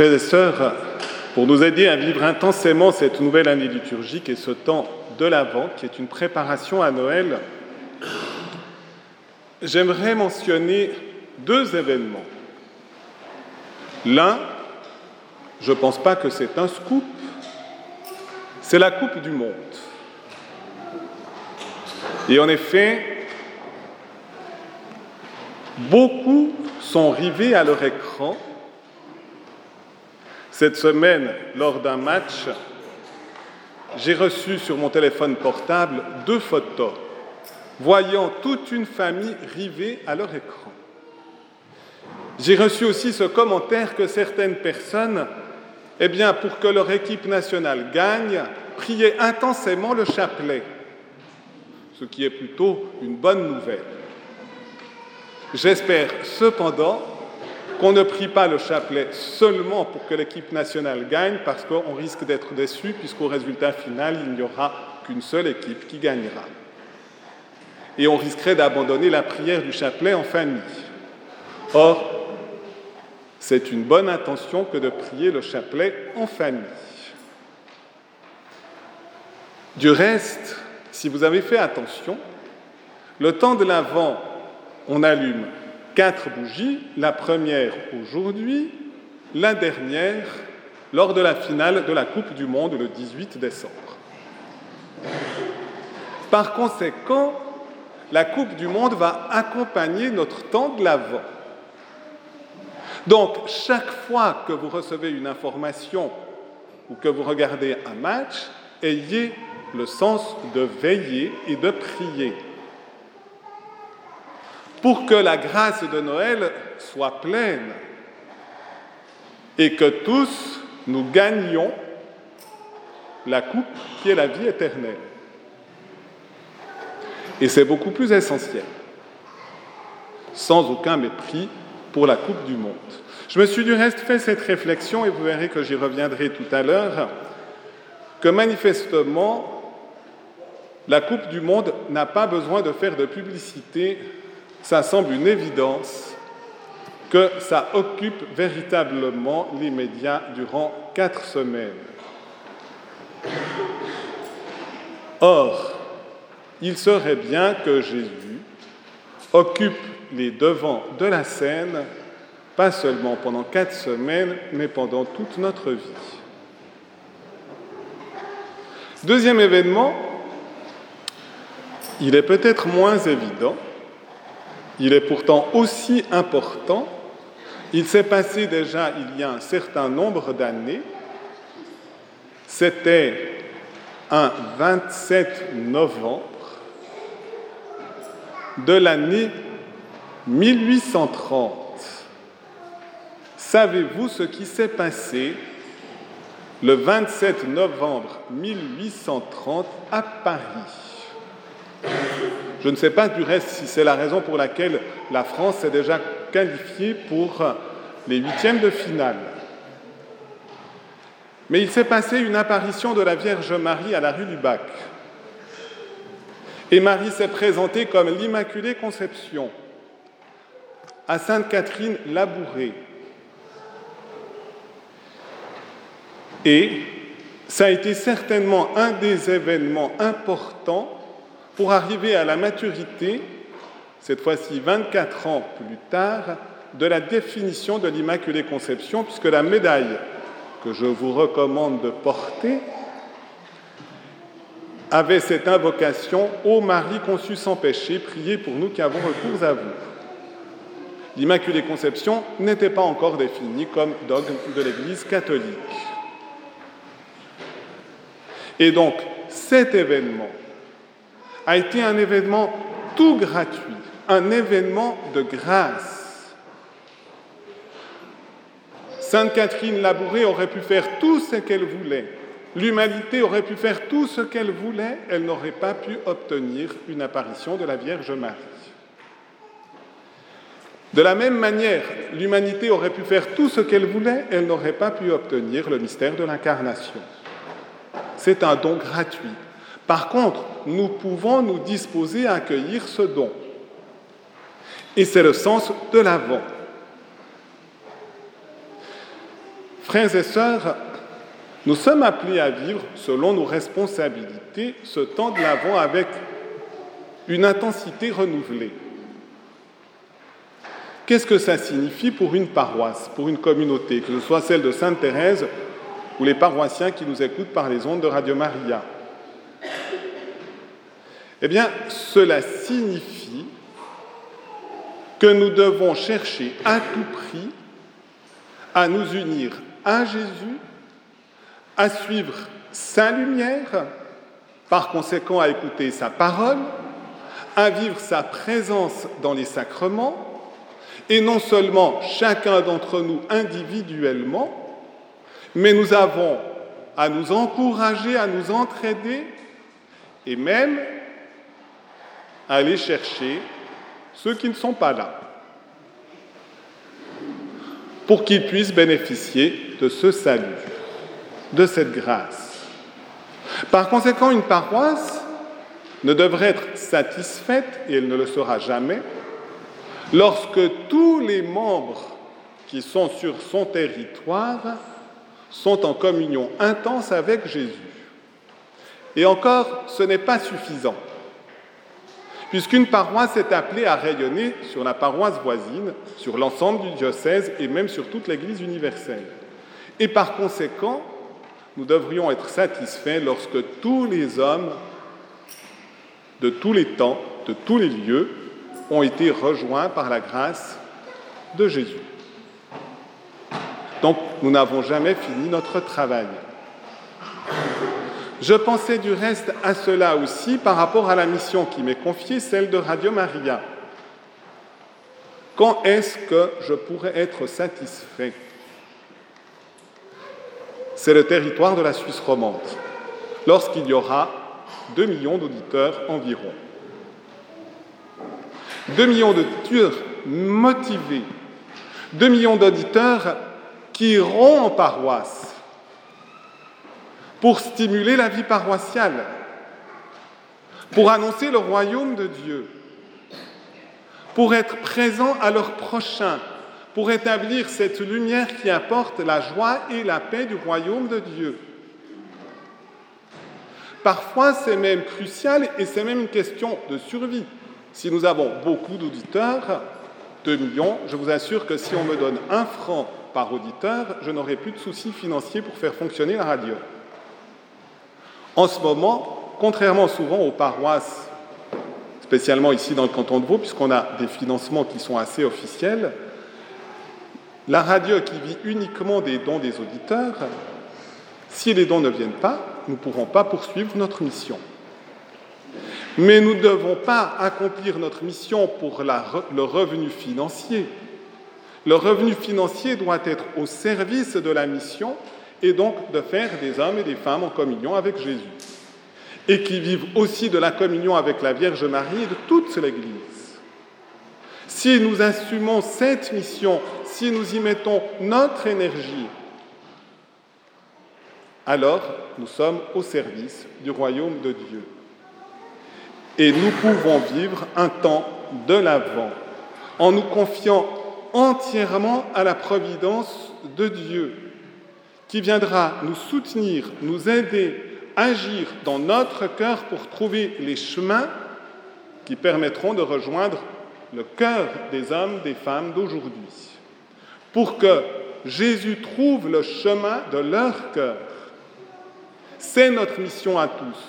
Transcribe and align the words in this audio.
Frères 0.00 0.14
et 0.14 0.18
sœurs, 0.18 0.72
pour 1.34 1.46
nous 1.46 1.62
aider 1.62 1.86
à 1.86 1.94
vivre 1.94 2.24
intensément 2.24 2.90
cette 2.90 3.20
nouvelle 3.20 3.48
année 3.48 3.68
liturgique 3.68 4.30
et 4.30 4.34
ce 4.34 4.50
temps 4.50 4.88
de 5.18 5.26
l'Avent, 5.26 5.68
qui 5.76 5.84
est 5.84 5.98
une 5.98 6.06
préparation 6.06 6.80
à 6.80 6.90
Noël, 6.90 7.38
j'aimerais 9.60 10.14
mentionner 10.14 10.90
deux 11.40 11.76
événements. 11.76 12.24
L'un, 14.06 14.38
je 15.60 15.70
ne 15.70 15.76
pense 15.76 16.02
pas 16.02 16.16
que 16.16 16.30
c'est 16.30 16.56
un 16.56 16.68
scoop, 16.68 17.04
c'est 18.62 18.78
la 18.78 18.92
Coupe 18.92 19.20
du 19.20 19.32
Monde. 19.32 19.52
Et 22.30 22.38
en 22.38 22.48
effet, 22.48 23.26
beaucoup 25.76 26.54
sont 26.80 27.10
rivés 27.10 27.54
à 27.54 27.64
leur 27.64 27.84
écran 27.84 28.38
cette 30.60 30.76
semaine, 30.76 31.30
lors 31.56 31.80
d'un 31.80 31.96
match, 31.96 32.44
j'ai 33.96 34.12
reçu 34.12 34.58
sur 34.58 34.76
mon 34.76 34.90
téléphone 34.90 35.36
portable 35.36 36.02
deux 36.26 36.38
photos 36.38 36.92
voyant 37.80 38.30
toute 38.42 38.70
une 38.70 38.84
famille 38.84 39.34
rivée 39.54 40.00
à 40.06 40.14
leur 40.14 40.28
écran. 40.34 40.70
J'ai 42.38 42.56
reçu 42.56 42.84
aussi 42.84 43.14
ce 43.14 43.24
commentaire 43.24 43.96
que 43.96 44.06
certaines 44.06 44.56
personnes, 44.56 45.26
eh 45.98 46.08
bien, 46.08 46.34
pour 46.34 46.58
que 46.58 46.68
leur 46.68 46.90
équipe 46.90 47.24
nationale 47.24 47.90
gagne, 47.90 48.42
priaient 48.76 49.18
intensément 49.18 49.94
le 49.94 50.04
chapelet, 50.04 50.62
ce 51.98 52.04
qui 52.04 52.22
est 52.22 52.28
plutôt 52.28 52.84
une 53.00 53.16
bonne 53.16 53.54
nouvelle. 53.54 53.84
J'espère 55.54 56.10
cependant 56.22 57.09
qu'on 57.78 57.92
ne 57.92 58.02
prie 58.02 58.28
pas 58.28 58.48
le 58.48 58.58
chapelet 58.58 59.08
seulement 59.12 59.84
pour 59.84 60.06
que 60.06 60.14
l'équipe 60.14 60.52
nationale 60.52 61.06
gagne, 61.08 61.38
parce 61.44 61.64
qu'on 61.64 61.94
risque 61.94 62.24
d'être 62.24 62.54
déçu, 62.54 62.92
puisqu'au 62.92 63.28
résultat 63.28 63.72
final, 63.72 64.18
il 64.26 64.32
n'y 64.32 64.42
aura 64.42 65.02
qu'une 65.06 65.22
seule 65.22 65.46
équipe 65.46 65.86
qui 65.86 65.98
gagnera. 65.98 66.44
Et 67.98 68.08
on 68.08 68.16
risquerait 68.16 68.54
d'abandonner 68.54 69.10
la 69.10 69.22
prière 69.22 69.62
du 69.62 69.72
chapelet 69.72 70.14
en 70.14 70.22
famille. 70.22 70.60
Or, 71.74 72.36
c'est 73.38 73.70
une 73.72 73.82
bonne 73.82 74.08
intention 74.08 74.64
que 74.64 74.78
de 74.78 74.90
prier 74.90 75.30
le 75.30 75.40
chapelet 75.40 76.12
en 76.16 76.26
famille. 76.26 76.62
Du 79.76 79.90
reste, 79.90 80.56
si 80.92 81.08
vous 81.08 81.24
avez 81.24 81.40
fait 81.40 81.58
attention, 81.58 82.18
le 83.18 83.32
temps 83.32 83.54
de 83.54 83.64
l'Avent, 83.64 84.16
on 84.88 85.02
allume 85.02 85.46
quatre 86.00 86.30
bougies, 86.30 86.78
la 86.96 87.12
première 87.12 87.74
aujourd'hui, 88.00 88.70
la 89.34 89.52
dernière 89.52 90.24
lors 90.94 91.12
de 91.12 91.20
la 91.20 91.34
finale 91.34 91.84
de 91.84 91.92
la 91.92 92.06
Coupe 92.06 92.32
du 92.32 92.46
Monde 92.46 92.72
le 92.72 92.88
18 92.88 93.36
décembre. 93.36 93.98
Par 96.30 96.54
conséquent, 96.54 97.34
la 98.12 98.24
Coupe 98.24 98.56
du 98.56 98.66
Monde 98.66 98.94
va 98.94 99.28
accompagner 99.30 100.10
notre 100.10 100.42
temps 100.48 100.70
de 100.70 100.82
l'Avent. 100.82 101.20
Donc, 103.06 103.46
chaque 103.46 103.90
fois 104.08 104.44
que 104.48 104.54
vous 104.54 104.70
recevez 104.70 105.10
une 105.10 105.26
information 105.26 106.10
ou 106.88 106.94
que 106.94 107.08
vous 107.08 107.24
regardez 107.24 107.76
un 107.84 108.00
match, 108.00 108.46
ayez 108.82 109.34
le 109.74 109.84
sens 109.84 110.34
de 110.54 110.66
veiller 110.80 111.30
et 111.46 111.56
de 111.56 111.70
prier 111.70 112.32
pour 114.82 115.06
que 115.06 115.14
la 115.14 115.36
grâce 115.36 115.82
de 115.82 116.00
Noël 116.00 116.50
soit 116.78 117.20
pleine 117.20 117.72
et 119.58 119.74
que 119.74 119.88
tous 120.04 120.60
nous 120.86 121.04
gagnions 121.10 121.72
la 123.26 123.42
coupe 123.42 123.64
qui 124.02 124.10
est 124.10 124.14
la 124.14 124.26
vie 124.26 124.46
éternelle. 124.46 124.96
Et 127.40 127.48
c'est 127.48 127.64
beaucoup 127.64 127.90
plus 127.90 128.12
essentiel, 128.12 128.64
sans 130.32 130.70
aucun 130.70 130.96
mépris 130.96 131.48
pour 131.92 132.06
la 132.06 132.16
coupe 132.16 132.44
du 132.44 132.54
monde. 132.54 132.74
Je 133.28 133.38
me 133.38 133.46
suis 133.46 133.64
du 133.64 133.72
reste 133.72 134.00
fait 134.00 134.18
cette 134.18 134.40
réflexion, 134.40 135.04
et 135.04 135.08
vous 135.08 135.22
verrez 135.22 135.48
que 135.48 135.62
j'y 135.62 135.74
reviendrai 135.74 136.30
tout 136.30 136.52
à 136.52 136.62
l'heure, 136.62 137.08
que 138.20 138.28
manifestement, 138.28 139.62
la 140.88 141.00
coupe 141.00 141.28
du 141.28 141.40
monde 141.40 141.72
n'a 141.90 142.06
pas 142.06 142.26
besoin 142.26 142.62
de 142.62 142.72
faire 142.72 142.96
de 142.96 143.06
publicité 143.06 143.98
ça 144.62 144.82
semble 144.82 145.14
une 145.14 145.26
évidence 145.26 146.14
que 147.10 147.30
ça 147.40 147.70
occupe 147.74 148.34
véritablement 148.34 149.48
les 149.60 149.70
médias 149.70 150.22
durant 150.34 150.72
quatre 150.94 151.24
semaines. 151.24 151.70
Or, 155.20 155.72
il 156.62 156.78
serait 156.78 157.16
bien 157.16 157.54
que 157.54 157.80
Jésus 157.80 158.40
occupe 159.32 159.76
les 160.12 160.30
devants 160.30 160.82
de 160.98 161.06
la 161.06 161.24
scène, 161.24 161.84
pas 162.56 162.70
seulement 162.70 163.16
pendant 163.16 163.42
quatre 163.42 163.74
semaines, 163.74 164.36
mais 164.52 164.68
pendant 164.68 165.04
toute 165.04 165.38
notre 165.38 165.72
vie. 165.72 165.80
Deuxième 169.04 169.40
événement, 169.40 169.94
il 172.00 172.14
est 172.14 172.22
peut-être 172.22 172.66
moins 172.66 172.98
évident, 172.98 173.56
il 174.80 174.94
est 174.94 175.02
pourtant 175.02 175.46
aussi 175.52 176.04
important. 176.10 176.88
Il 177.72 177.86
s'est 177.86 178.02
passé 178.02 178.46
déjà 178.46 178.92
il 178.98 179.20
y 179.20 179.22
a 179.22 179.30
un 179.30 179.40
certain 179.40 179.88
nombre 179.88 180.32
d'années. 180.32 180.80
C'était 182.46 183.44
un 184.10 184.32
27 184.58 185.54
novembre 185.54 186.22
de 188.58 188.72
l'année 188.72 189.30
1830. 190.26 191.52
Savez-vous 193.36 194.08
ce 194.08 194.22
qui 194.22 194.46
s'est 194.46 194.68
passé 194.68 195.34
le 196.62 196.74
27 196.74 197.48
novembre 197.48 198.20
1830 198.30 199.66
à 199.92 200.02
Paris? 200.02 200.40
Je 202.62 202.68
ne 202.68 202.76
sais 202.76 202.90
pas 202.90 203.08
du 203.08 203.22
reste 203.22 203.48
si 203.48 203.66
c'est 203.66 203.84
la 203.84 203.94
raison 203.94 204.20
pour 204.20 204.36
laquelle 204.36 204.80
la 205.10 205.24
France 205.24 205.64
est 205.64 205.70
déjà 205.70 205.98
qualifiée 206.32 206.94
pour 206.94 207.42
les 208.06 208.18
huitièmes 208.18 208.60
de 208.60 208.70
finale. 208.70 209.16
Mais 211.48 211.62
il 211.62 211.70
s'est 211.70 211.84
passé 211.84 212.18
une 212.18 212.36
apparition 212.36 212.94
de 212.94 213.02
la 213.02 213.16
Vierge 213.16 213.52
Marie 213.52 213.94
à 213.94 214.00
la 214.00 214.12
rue 214.12 214.26
du 214.26 214.36
Bac. 214.36 214.60
Et 216.70 216.78
Marie 216.78 217.10
s'est 217.10 217.28
présentée 217.28 217.86
comme 217.86 218.16
l'Immaculée 218.16 218.76
Conception 218.76 219.50
à 221.08 221.18
Sainte-Catherine 221.18 221.96
Labourée. 222.06 222.72
Et 226.44 226.82
ça 227.48 227.66
a 227.66 227.70
été 227.70 227.94
certainement 227.94 228.68
un 228.76 228.92
des 228.92 229.28
événements 229.30 229.90
importants 229.98 230.99
pour 231.60 231.72
arriver 231.72 232.16
à 232.16 232.24
la 232.24 232.38
maturité, 232.38 233.20
cette 234.00 234.22
fois-ci 234.22 234.60
24 234.60 235.26
ans 235.26 235.46
plus 235.58 235.76
tard, 235.90 236.38
de 236.72 236.86
la 236.86 237.00
définition 237.00 237.78
de 237.78 237.86
l'Immaculée 237.86 238.44
Conception, 238.44 239.04
puisque 239.04 239.26
la 239.26 239.42
médaille 239.42 239.98
que 240.64 240.72
je 240.72 240.86
vous 240.86 241.12
recommande 241.12 241.82
de 241.82 241.90
porter 241.90 242.60
avait 244.90 245.20
cette 245.20 245.46
invocation 245.48 246.30
Ô 246.46 246.62
Marie 246.62 247.00
conçue 247.04 247.36
sans 247.36 247.56
péché, 247.56 247.98
priez 247.98 248.38
pour 248.38 248.54
nous 248.54 248.70
qui 248.70 248.80
avons 248.80 249.00
recours 249.00 249.46
à 249.46 249.52
vous. 249.52 249.74
L'Immaculée 251.18 251.64
Conception 251.64 252.22
n'était 252.38 252.70
pas 252.70 252.80
encore 252.80 253.18
définie 253.18 253.66
comme 253.66 253.92
dogme 254.08 254.32
de 254.56 254.62
l'Église 254.62 255.04
catholique. 255.04 255.44
Et 258.58 258.72
donc, 258.72 258.94
cet 259.28 259.74
événement 259.74 260.30
a 261.46 261.56
été 261.56 261.82
un 261.82 261.96
événement 261.96 262.52
tout 262.96 263.16
gratuit, 263.16 263.74
un 264.08 264.30
événement 264.30 264.96
de 265.14 265.22
grâce. 265.22 266.34
Sainte 269.00 269.32
Catherine 269.32 269.80
Labourée 269.82 270.24
aurait 270.24 270.46
pu 270.46 270.60
faire 270.60 270.98
tout 271.00 271.20
ce 271.20 271.36
qu'elle 271.36 271.64
voulait. 271.64 272.06
L'humanité 272.56 273.22
aurait 273.22 273.42
pu 273.42 273.54
faire 273.56 273.88
tout 273.88 274.06
ce 274.06 274.20
qu'elle 274.20 274.50
voulait, 274.50 274.98
elle 275.08 275.24
n'aurait 275.24 275.52
pas 275.52 275.74
pu 275.74 275.98
obtenir 276.06 276.70
une 276.88 277.02
apparition 277.02 277.56
de 277.56 277.64
la 277.64 277.76
Vierge 277.76 278.10
Marie. 278.10 278.36
De 280.92 281.02
la 281.02 281.14
même 281.14 281.38
manière, 281.38 281.82
l'humanité 282.12 282.70
aurait 282.70 282.90
pu 282.90 283.02
faire 283.02 283.34
tout 283.34 283.48
ce 283.48 283.60
qu'elle 283.60 283.86
voulait, 283.86 284.24
elle 284.32 284.46
n'aurait 284.46 284.72
pas 284.72 284.90
pu 284.90 285.12
obtenir 285.12 285.70
le 285.70 285.78
mystère 285.78 286.16
de 286.16 286.24
l'incarnation. 286.24 287.00
C'est 288.16 288.42
un 288.42 288.56
don 288.56 288.76
gratuit. 288.76 289.30
Par 289.90 290.08
contre, 290.08 290.44
nous 290.66 290.86
pouvons 290.86 291.42
nous 291.42 291.58
disposer 291.58 292.24
à 292.24 292.34
accueillir 292.34 292.86
ce 292.86 293.02
don. 293.02 293.28
Et 294.96 295.04
c'est 295.04 295.24
le 295.24 295.32
sens 295.32 295.72
de 295.92 295.98
l'avant. 295.98 296.42
Frères 299.82 300.14
et 300.14 300.22
sœurs, 300.22 300.76
nous 301.66 301.74
sommes 301.74 302.04
appelés 302.04 302.38
à 302.38 302.50
vivre 302.50 302.82
selon 302.94 303.32
nos 303.32 303.44
responsabilités 303.44 304.76
ce 304.84 305.00
temps 305.00 305.30
de 305.30 305.40
l'Avent 305.40 305.76
avec 305.76 306.06
une 307.26 307.44
intensité 307.44 308.12
renouvelée. 308.12 308.70
Qu'est-ce 311.04 311.26
que 311.26 311.38
ça 311.38 311.58
signifie 311.58 312.12
pour 312.12 312.36
une 312.36 312.46
paroisse, 312.46 313.10
pour 313.16 313.28
une 313.28 313.38
communauté, 313.38 314.02
que 314.02 314.12
ce 314.12 314.20
soit 314.20 314.40
celle 314.40 314.62
de 314.62 314.70
Sainte-Thérèse 314.70 315.46
ou 316.20 316.24
les 316.24 316.34
paroissiens 316.34 316.92
qui 316.92 317.04
nous 317.04 317.20
écoutent 317.20 317.52
par 317.52 317.68
les 317.68 317.86
ondes 317.86 318.02
de 318.02 318.06
Radio 318.06 318.36
Maria? 318.36 318.84
Eh 321.42 321.48
bien, 321.48 321.70
cela 321.88 322.42
signifie 322.42 323.46
que 325.18 325.26
nous 325.26 325.50
devons 325.50 325.94
chercher 325.94 326.54
à 326.64 326.80
tout 326.80 327.04
prix 327.12 327.50
à 328.74 328.88
nous 328.88 329.14
unir 329.14 329.52
à 329.84 330.04
Jésus, 330.04 330.58
à 331.76 331.88
suivre 331.88 332.34
sa 332.72 333.10
lumière, 333.10 333.86
par 334.68 334.90
conséquent 334.90 335.40
à 335.40 335.48
écouter 335.48 335.90
sa 335.90 336.10
parole, 336.10 336.58
à 337.56 337.70
vivre 337.70 337.98
sa 337.98 338.22
présence 338.22 339.06
dans 339.22 339.34
les 339.34 339.44
sacrements, 339.44 340.26
et 341.08 341.20
non 341.20 341.40
seulement 341.40 342.00
chacun 342.02 342.60
d'entre 342.60 343.00
nous 343.00 343.20
individuellement, 343.30 344.78
mais 345.54 345.72
nous 345.72 345.92
avons 345.92 346.38
à 346.96 347.08
nous 347.08 347.32
encourager, 347.32 348.16
à 348.16 348.26
nous 348.26 348.50
entraider, 348.50 349.26
et 350.26 350.36
même 350.36 350.78
à 352.50 352.56
aller 352.56 352.76
chercher 352.76 353.40
ceux 354.12 354.34
qui 354.34 354.48
ne 354.48 354.54
sont 354.54 354.72
pas 354.72 354.92
là, 354.92 355.20
pour 358.08 358.24
qu'ils 358.24 358.44
puissent 358.44 358.74
bénéficier 358.74 359.76
de 359.80 359.88
ce 359.88 360.10
salut, 360.10 360.56
de 361.52 361.64
cette 361.64 361.92
grâce. 361.92 362.66
Par 363.70 363.88
conséquent, 363.88 364.32
une 364.32 364.42
paroisse 364.42 365.22
ne 366.02 366.12
devrait 366.12 366.48
être 366.48 366.76
satisfaite, 366.76 367.82
et 367.88 367.98
elle 367.98 368.08
ne 368.08 368.16
le 368.16 368.26
sera 368.26 368.58
jamais, 368.58 369.00
lorsque 370.12 370.88
tous 370.88 371.20
les 371.20 371.42
membres 371.42 372.16
qui 372.66 372.82
sont 372.82 373.10
sur 373.10 373.40
son 373.40 373.64
territoire 373.64 374.60
sont 375.50 375.86
en 375.86 375.94
communion 375.94 376.50
intense 376.58 377.12
avec 377.12 377.46
Jésus. 377.46 377.74
Et 379.14 379.24
encore, 379.24 379.84
ce 379.86 380.02
n'est 380.02 380.18
pas 380.18 380.40
suffisant, 380.40 380.96
puisqu'une 382.50 382.86
paroisse 382.86 383.36
est 383.36 383.52
appelée 383.52 383.86
à 383.86 383.96
rayonner 383.96 384.54
sur 384.70 384.84
la 384.84 384.92
paroisse 384.92 385.40
voisine, 385.42 385.94
sur 386.16 386.36
l'ensemble 386.36 386.82
du 386.82 386.90
diocèse 386.96 387.52
et 387.58 387.68
même 387.68 387.88
sur 387.88 388.08
toute 388.08 388.28
l'Église 388.28 388.60
universelle. 388.60 389.24
Et 389.98 390.08
par 390.08 390.36
conséquent, 390.36 391.02
nous 391.76 391.84
devrions 391.84 392.30
être 392.30 392.48
satisfaits 392.48 393.20
lorsque 393.24 393.80
tous 393.80 394.06
les 394.06 394.38
hommes 394.38 394.70
de 396.40 396.50
tous 396.50 396.72
les 396.72 396.86
temps, 396.86 397.20
de 397.46 397.52
tous 397.52 397.78
les 397.78 397.88
lieux, 397.88 398.28
ont 398.90 399.02
été 399.02 399.30
rejoints 399.30 399.88
par 399.88 400.10
la 400.10 400.20
grâce 400.20 400.76
de 401.56 401.68
Jésus. 401.68 402.00
Donc, 404.02 404.16
nous 404.42 404.50
n'avons 404.50 404.82
jamais 404.82 405.14
fini 405.14 405.48
notre 405.48 405.80
travail. 405.80 406.26
Je 408.40 408.54
pensais 408.54 408.96
du 408.96 409.12
reste 409.12 409.52
à 409.62 409.74
cela 409.74 410.16
aussi 410.16 410.56
par 410.56 410.76
rapport 410.76 411.10
à 411.10 411.14
la 411.14 411.26
mission 411.26 411.66
qui 411.66 411.82
m'est 411.82 412.02
confiée, 412.02 412.40
celle 412.40 412.70
de 412.70 412.78
Radio 412.78 413.10
Maria. 413.10 413.60
Quand 415.56 415.82
est-ce 415.84 416.16
que 416.16 416.50
je 416.66 416.72
pourrais 416.72 417.18
être 417.18 417.46
satisfait? 417.46 418.32
C'est 420.96 421.12
le 421.12 421.24
territoire 421.24 421.76
de 421.76 421.82
la 421.82 421.92
Suisse 421.92 422.20
romande, 422.20 422.60
lorsqu'il 423.46 423.86
y 423.86 423.92
aura 423.92 424.30
2 424.96 425.04
millions 425.04 425.36
d'auditeurs 425.36 426.00
environ. 426.08 426.52
2 428.96 429.06
millions 429.06 429.34
d'auditeurs 429.34 429.92
motivés, 430.24 431.24
2 432.14 432.28
millions 432.28 432.56
d'auditeurs 432.56 433.36
qui 433.92 434.12
iront 434.12 434.62
en 434.62 434.70
paroisse 434.70 435.54
pour 437.40 437.60
stimuler 437.60 438.16
la 438.16 438.28
vie 438.28 438.42
paroissiale, 438.42 439.24
pour 440.92 441.10
annoncer 441.10 441.50
le 441.50 441.58
royaume 441.58 442.14
de 442.14 442.26
Dieu, 442.26 442.66
pour 444.34 444.54
être 444.54 444.76
présents 444.78 445.36
à 445.40 445.50
leur 445.50 445.72
prochain, 445.72 446.38
pour 446.94 447.10
établir 447.10 447.68
cette 447.68 448.00
lumière 448.00 448.48
qui 448.60 448.68
apporte 448.68 449.20
la 449.20 449.40
joie 449.40 449.80
et 449.90 450.02
la 450.02 450.20
paix 450.20 450.46
du 450.46 450.56
royaume 450.56 451.08
de 451.08 451.20
Dieu. 451.20 451.58
Parfois, 454.02 454.54
c'est 454.54 454.76
même 454.76 455.04
crucial 455.04 455.68
et 455.78 455.84
c'est 455.84 456.04
même 456.04 456.20
une 456.20 456.28
question 456.28 456.78
de 456.88 456.98
survie. 456.98 457.44
Si 457.92 458.10
nous 458.10 458.24
avons 458.24 458.50
beaucoup 458.64 458.96
d'auditeurs, 458.96 459.82
2 460.44 460.56
millions, 460.56 460.98
je 461.06 461.16
vous 461.16 461.30
assure 461.30 461.66
que 461.66 461.76
si 461.76 461.94
on 461.94 462.04
me 462.04 462.16
donne 462.16 462.38
un 462.50 462.64
franc 462.64 463.10
par 463.34 463.52
auditeur, 463.52 464.16
je 464.22 464.30
n'aurai 464.30 464.56
plus 464.56 464.72
de 464.72 464.78
soucis 464.78 465.12
financiers 465.12 465.62
pour 465.62 465.76
faire 465.76 465.94
fonctionner 465.94 466.36
la 466.36 466.44
radio. 466.44 466.74
En 468.56 468.66
ce 468.66 468.80
moment, 468.80 469.54
contrairement 469.58 470.08
souvent 470.08 470.38
aux 470.38 470.50
paroisses, 470.50 471.28
spécialement 472.22 472.72
ici 472.72 472.94
dans 472.94 473.02
le 473.02 473.08
canton 473.08 473.40
de 473.40 473.46
Vaud, 473.46 473.58
puisqu'on 473.58 473.90
a 473.90 474.08
des 474.18 474.26
financements 474.26 474.84
qui 474.84 474.98
sont 474.98 475.16
assez 475.16 475.44
officiels, 475.44 476.12
la 477.68 477.82
radio 477.82 478.20
qui 478.20 478.34
vit 478.44 478.56
uniquement 478.64 479.20
des 479.20 479.38
dons 479.38 479.58
des 479.58 479.78
auditeurs, 479.78 480.34
si 481.50 481.74
les 481.74 481.86
dons 481.86 482.00
ne 482.00 482.08
viennent 482.08 482.30
pas, 482.32 482.58
nous 482.88 482.94
ne 482.94 482.98
pourrons 482.98 483.26
pas 483.26 483.44
poursuivre 483.44 483.90
notre 483.96 484.22
mission. 484.22 484.58
Mais 486.18 486.40
nous 486.40 486.54
ne 486.54 486.60
devons 486.60 486.96
pas 486.96 487.34
accomplir 487.38 487.98
notre 487.98 488.24
mission 488.24 488.66
pour 488.66 489.02
le 489.02 489.62
revenu 489.62 490.08
financier. 490.08 490.86
Le 491.86 491.94
revenu 491.94 492.34
financier 492.34 492.96
doit 492.96 493.20
être 493.24 493.44
au 493.56 493.66
service 493.66 494.36
de 494.36 494.50
la 494.50 494.66
mission 494.66 495.16
et 495.62 495.72
donc 495.72 496.10
de 496.12 496.20
faire 496.20 496.50
des 496.60 496.78
hommes 496.80 496.98
et 496.98 497.02
des 497.02 497.16
femmes 497.16 497.44
en 497.44 497.50
communion 497.50 497.94
avec 497.94 498.16
Jésus. 498.18 498.40
Et 499.48 499.62
qui 499.62 499.80
vivent 499.80 500.06
aussi 500.14 500.48
de 500.48 500.58
la 500.58 500.70
communion 500.70 501.16
avec 501.16 501.42
la 501.42 501.52
Vierge 501.52 501.84
Marie 501.84 502.22
et 502.22 502.26
de 502.26 502.36
toute 502.46 502.76
l'Église. 502.76 503.58
Si 504.68 505.00
nous 505.00 505.20
assumons 505.20 505.80
cette 505.80 506.32
mission, 506.32 506.80
si 507.04 507.30
nous 507.30 507.54
y 507.54 507.58
mettons 507.58 508.00
notre 508.20 508.66
énergie, 508.66 509.26
alors 511.66 512.02
nous 512.38 512.46
sommes 512.46 512.78
au 512.94 513.02
service 513.02 513.66
du 513.82 513.90
royaume 513.90 514.40
de 514.42 514.52
Dieu. 514.52 514.84
Et 516.38 516.52
nous 516.52 516.70
pouvons 516.80 517.18
vivre 517.34 517.66
un 517.76 517.88
temps 517.88 518.26
de 518.66 518.74
l'avant 518.74 519.30
en 519.98 520.12
nous 520.12 520.22
confiant 520.22 520.86
entièrement 521.32 522.24
à 522.34 522.44
la 522.44 522.54
providence 522.54 523.52
de 523.76 523.88
Dieu 523.88 524.49
qui 525.30 525.40
viendra 525.40 525.94
nous 526.02 526.16
soutenir, 526.16 526.90
nous 527.02 527.28
aider, 527.28 527.80
agir 528.16 528.66
dans 528.84 528.98
notre 528.98 529.46
cœur 529.46 529.84
pour 529.84 530.08
trouver 530.08 530.56
les 530.58 530.74
chemins 530.74 531.28
qui 532.24 532.34
permettront 532.34 532.94
de 532.94 533.02
rejoindre 533.02 533.62
le 534.12 534.24
cœur 534.24 534.68
des 534.90 535.12
hommes, 535.12 535.40
des 535.44 535.54
femmes 535.54 535.92
d'aujourd'hui, 535.92 536.32
pour 537.52 537.78
que 537.78 538.02
Jésus 538.44 539.00
trouve 539.00 539.48
le 539.48 539.62
chemin 539.62 540.22
de 540.32 540.38
leur 540.38 540.90
cœur. 540.90 541.16
C'est 542.58 542.90
notre 542.90 543.20
mission 543.20 543.56
à 543.56 543.68
tous. 543.68 544.08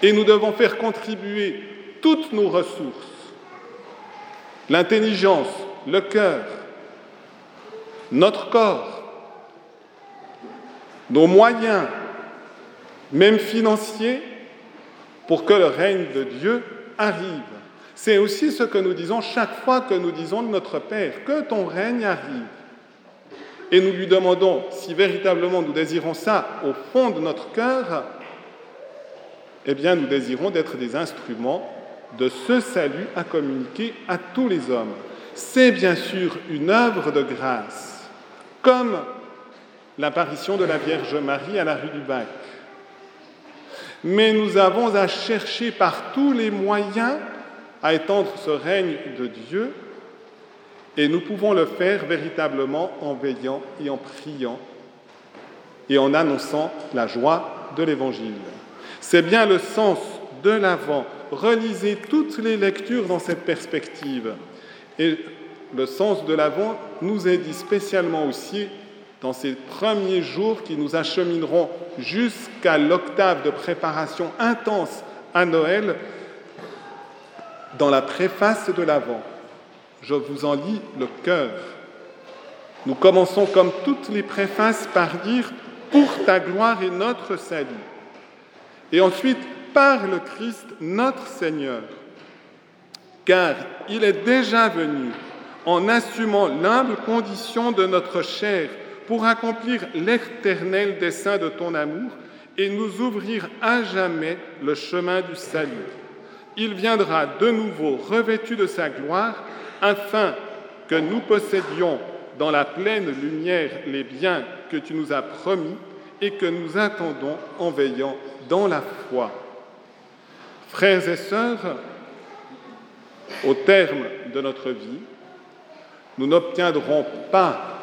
Et 0.00 0.12
nous 0.12 0.22
devons 0.22 0.52
faire 0.52 0.78
contribuer 0.78 1.64
toutes 2.00 2.32
nos 2.32 2.48
ressources, 2.48 3.32
l'intelligence, 4.70 5.48
le 5.88 6.02
cœur, 6.02 6.44
notre 8.12 8.48
corps, 8.50 8.97
nos 11.10 11.26
moyens, 11.26 11.86
même 13.12 13.38
financiers, 13.38 14.22
pour 15.26 15.44
que 15.44 15.54
le 15.54 15.66
règne 15.66 16.06
de 16.14 16.24
Dieu 16.24 16.62
arrive. 16.96 17.42
C'est 17.94 18.18
aussi 18.18 18.52
ce 18.52 18.62
que 18.62 18.78
nous 18.78 18.94
disons 18.94 19.20
chaque 19.20 19.62
fois 19.64 19.82
que 19.82 19.94
nous 19.94 20.10
disons 20.10 20.42
de 20.42 20.48
notre 20.48 20.78
Père, 20.78 21.24
que 21.24 21.42
ton 21.42 21.66
règne 21.66 22.04
arrive. 22.04 22.46
Et 23.70 23.80
nous 23.80 23.92
lui 23.92 24.06
demandons 24.06 24.64
si 24.70 24.94
véritablement 24.94 25.62
nous 25.62 25.72
désirons 25.72 26.14
ça 26.14 26.60
au 26.64 26.72
fond 26.92 27.10
de 27.10 27.20
notre 27.20 27.52
cœur, 27.52 28.04
eh 29.66 29.74
bien 29.74 29.94
nous 29.94 30.06
désirons 30.06 30.50
d'être 30.50 30.76
des 30.76 30.96
instruments 30.96 31.70
de 32.18 32.30
ce 32.30 32.60
salut 32.60 33.06
à 33.14 33.24
communiquer 33.24 33.92
à 34.08 34.16
tous 34.16 34.48
les 34.48 34.70
hommes. 34.70 34.94
C'est 35.34 35.72
bien 35.72 35.94
sûr 35.94 36.38
une 36.48 36.70
œuvre 36.70 37.12
de 37.12 37.22
grâce, 37.22 38.08
comme 38.62 38.96
l'apparition 39.98 40.56
de 40.56 40.64
la 40.64 40.78
Vierge 40.78 41.14
Marie 41.16 41.58
à 41.58 41.64
la 41.64 41.74
rue 41.74 41.90
du 41.90 42.00
Bac. 42.00 42.26
Mais 44.04 44.32
nous 44.32 44.56
avons 44.56 44.94
à 44.94 45.08
chercher 45.08 45.72
par 45.72 46.12
tous 46.12 46.32
les 46.32 46.50
moyens 46.50 47.16
à 47.82 47.94
étendre 47.94 48.32
ce 48.44 48.50
règne 48.50 48.96
de 49.18 49.26
Dieu 49.26 49.72
Et 50.96 51.08
nous 51.08 51.20
pouvons 51.20 51.52
le 51.52 51.64
faire 51.64 52.06
véritablement 52.06 52.90
en 53.00 53.14
veillant 53.14 53.62
et 53.82 53.88
en 53.88 53.96
priant 53.96 54.58
et 55.88 55.96
en 55.96 56.12
annonçant 56.12 56.72
la 56.92 57.06
joie 57.06 57.72
de 57.76 57.82
l'Évangile. 57.82 58.34
C'est 59.00 59.22
bien 59.22 59.46
le 59.46 59.58
sens 59.58 59.98
de 60.42 60.50
l'Avent. 60.50 61.06
Relisez 61.30 61.96
toutes 61.96 62.38
les 62.38 62.56
lectures 62.56 63.06
dans 63.06 63.20
cette 63.20 63.44
perspective. 63.44 64.34
Et 64.98 65.18
le 65.74 65.86
sens 65.86 66.24
de 66.24 66.34
l'Avent 66.34 66.76
nous 67.00 67.28
est 67.28 67.38
dit 67.38 67.54
spécialement 67.54 68.26
aussi 68.26 68.68
dans 69.20 69.32
ces 69.32 69.54
premiers 69.54 70.22
jours 70.22 70.62
qui 70.62 70.76
nous 70.76 70.94
achemineront 70.94 71.68
jusqu'à 71.98 72.78
l'octave 72.78 73.42
de 73.42 73.50
préparation 73.50 74.30
intense 74.38 75.02
à 75.34 75.44
Noël, 75.44 75.96
dans 77.78 77.90
la 77.90 78.02
préface 78.02 78.70
de 78.74 78.82
l'Avent. 78.82 79.20
Je 80.02 80.14
vous 80.14 80.44
en 80.44 80.54
lis 80.54 80.80
le 80.98 81.06
cœur. 81.24 81.50
Nous 82.86 82.94
commençons 82.94 83.46
comme 83.46 83.72
toutes 83.84 84.08
les 84.08 84.22
préfaces 84.22 84.88
par 84.94 85.18
dire 85.18 85.52
pour 85.90 86.24
ta 86.24 86.38
gloire 86.38 86.82
et 86.82 86.90
notre 86.90 87.36
salut. 87.36 87.66
Et 88.92 89.00
ensuite, 89.00 89.38
par 89.74 90.06
le 90.06 90.18
Christ, 90.18 90.66
notre 90.80 91.26
Seigneur. 91.26 91.82
Car 93.24 93.56
il 93.88 94.04
est 94.04 94.24
déjà 94.24 94.68
venu 94.68 95.10
en 95.66 95.88
assumant 95.88 96.48
l'humble 96.48 96.96
condition 97.04 97.72
de 97.72 97.84
notre 97.84 98.22
chair 98.22 98.70
pour 99.08 99.24
accomplir 99.24 99.86
l'éternel 99.94 100.98
dessein 100.98 101.38
de 101.38 101.48
ton 101.48 101.74
amour 101.74 102.10
et 102.58 102.68
nous 102.68 103.00
ouvrir 103.00 103.48
à 103.62 103.82
jamais 103.82 104.36
le 104.62 104.74
chemin 104.74 105.22
du 105.22 105.34
salut. 105.34 105.88
Il 106.58 106.74
viendra 106.74 107.24
de 107.24 107.50
nouveau 107.50 107.96
revêtu 107.96 108.54
de 108.54 108.66
sa 108.66 108.90
gloire 108.90 109.42
afin 109.80 110.34
que 110.88 110.96
nous 110.96 111.20
possédions 111.20 111.98
dans 112.38 112.50
la 112.50 112.66
pleine 112.66 113.10
lumière 113.10 113.70
les 113.86 114.04
biens 114.04 114.44
que 114.70 114.76
tu 114.76 114.92
nous 114.92 115.10
as 115.10 115.22
promis 115.22 115.76
et 116.20 116.32
que 116.32 116.46
nous 116.46 116.76
attendons 116.76 117.38
en 117.58 117.70
veillant 117.70 118.14
dans 118.50 118.68
la 118.68 118.82
foi. 119.08 119.30
Frères 120.68 121.08
et 121.08 121.16
sœurs, 121.16 121.78
au 123.46 123.54
terme 123.54 124.04
de 124.34 124.40
notre 124.42 124.68
vie, 124.68 125.00
nous 126.18 126.26
n'obtiendrons 126.26 127.06
pas 127.32 127.77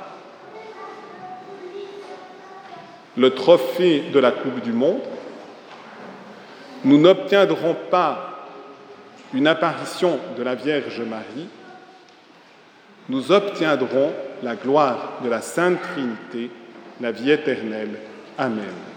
le 3.17 3.29
trophée 3.31 4.03
de 4.13 4.19
la 4.19 4.31
Coupe 4.31 4.61
du 4.61 4.73
Monde, 4.73 5.01
nous 6.83 6.99
n'obtiendrons 6.99 7.75
pas 7.89 8.47
une 9.33 9.47
apparition 9.47 10.19
de 10.37 10.43
la 10.43 10.55
Vierge 10.55 11.01
Marie, 11.01 11.49
nous 13.09 13.31
obtiendrons 13.31 14.11
la 14.43 14.55
gloire 14.55 15.19
de 15.23 15.29
la 15.29 15.41
Sainte 15.41 15.81
Trinité, 15.81 16.51
la 17.01 17.11
vie 17.11 17.31
éternelle. 17.31 17.99
Amen. 18.37 18.94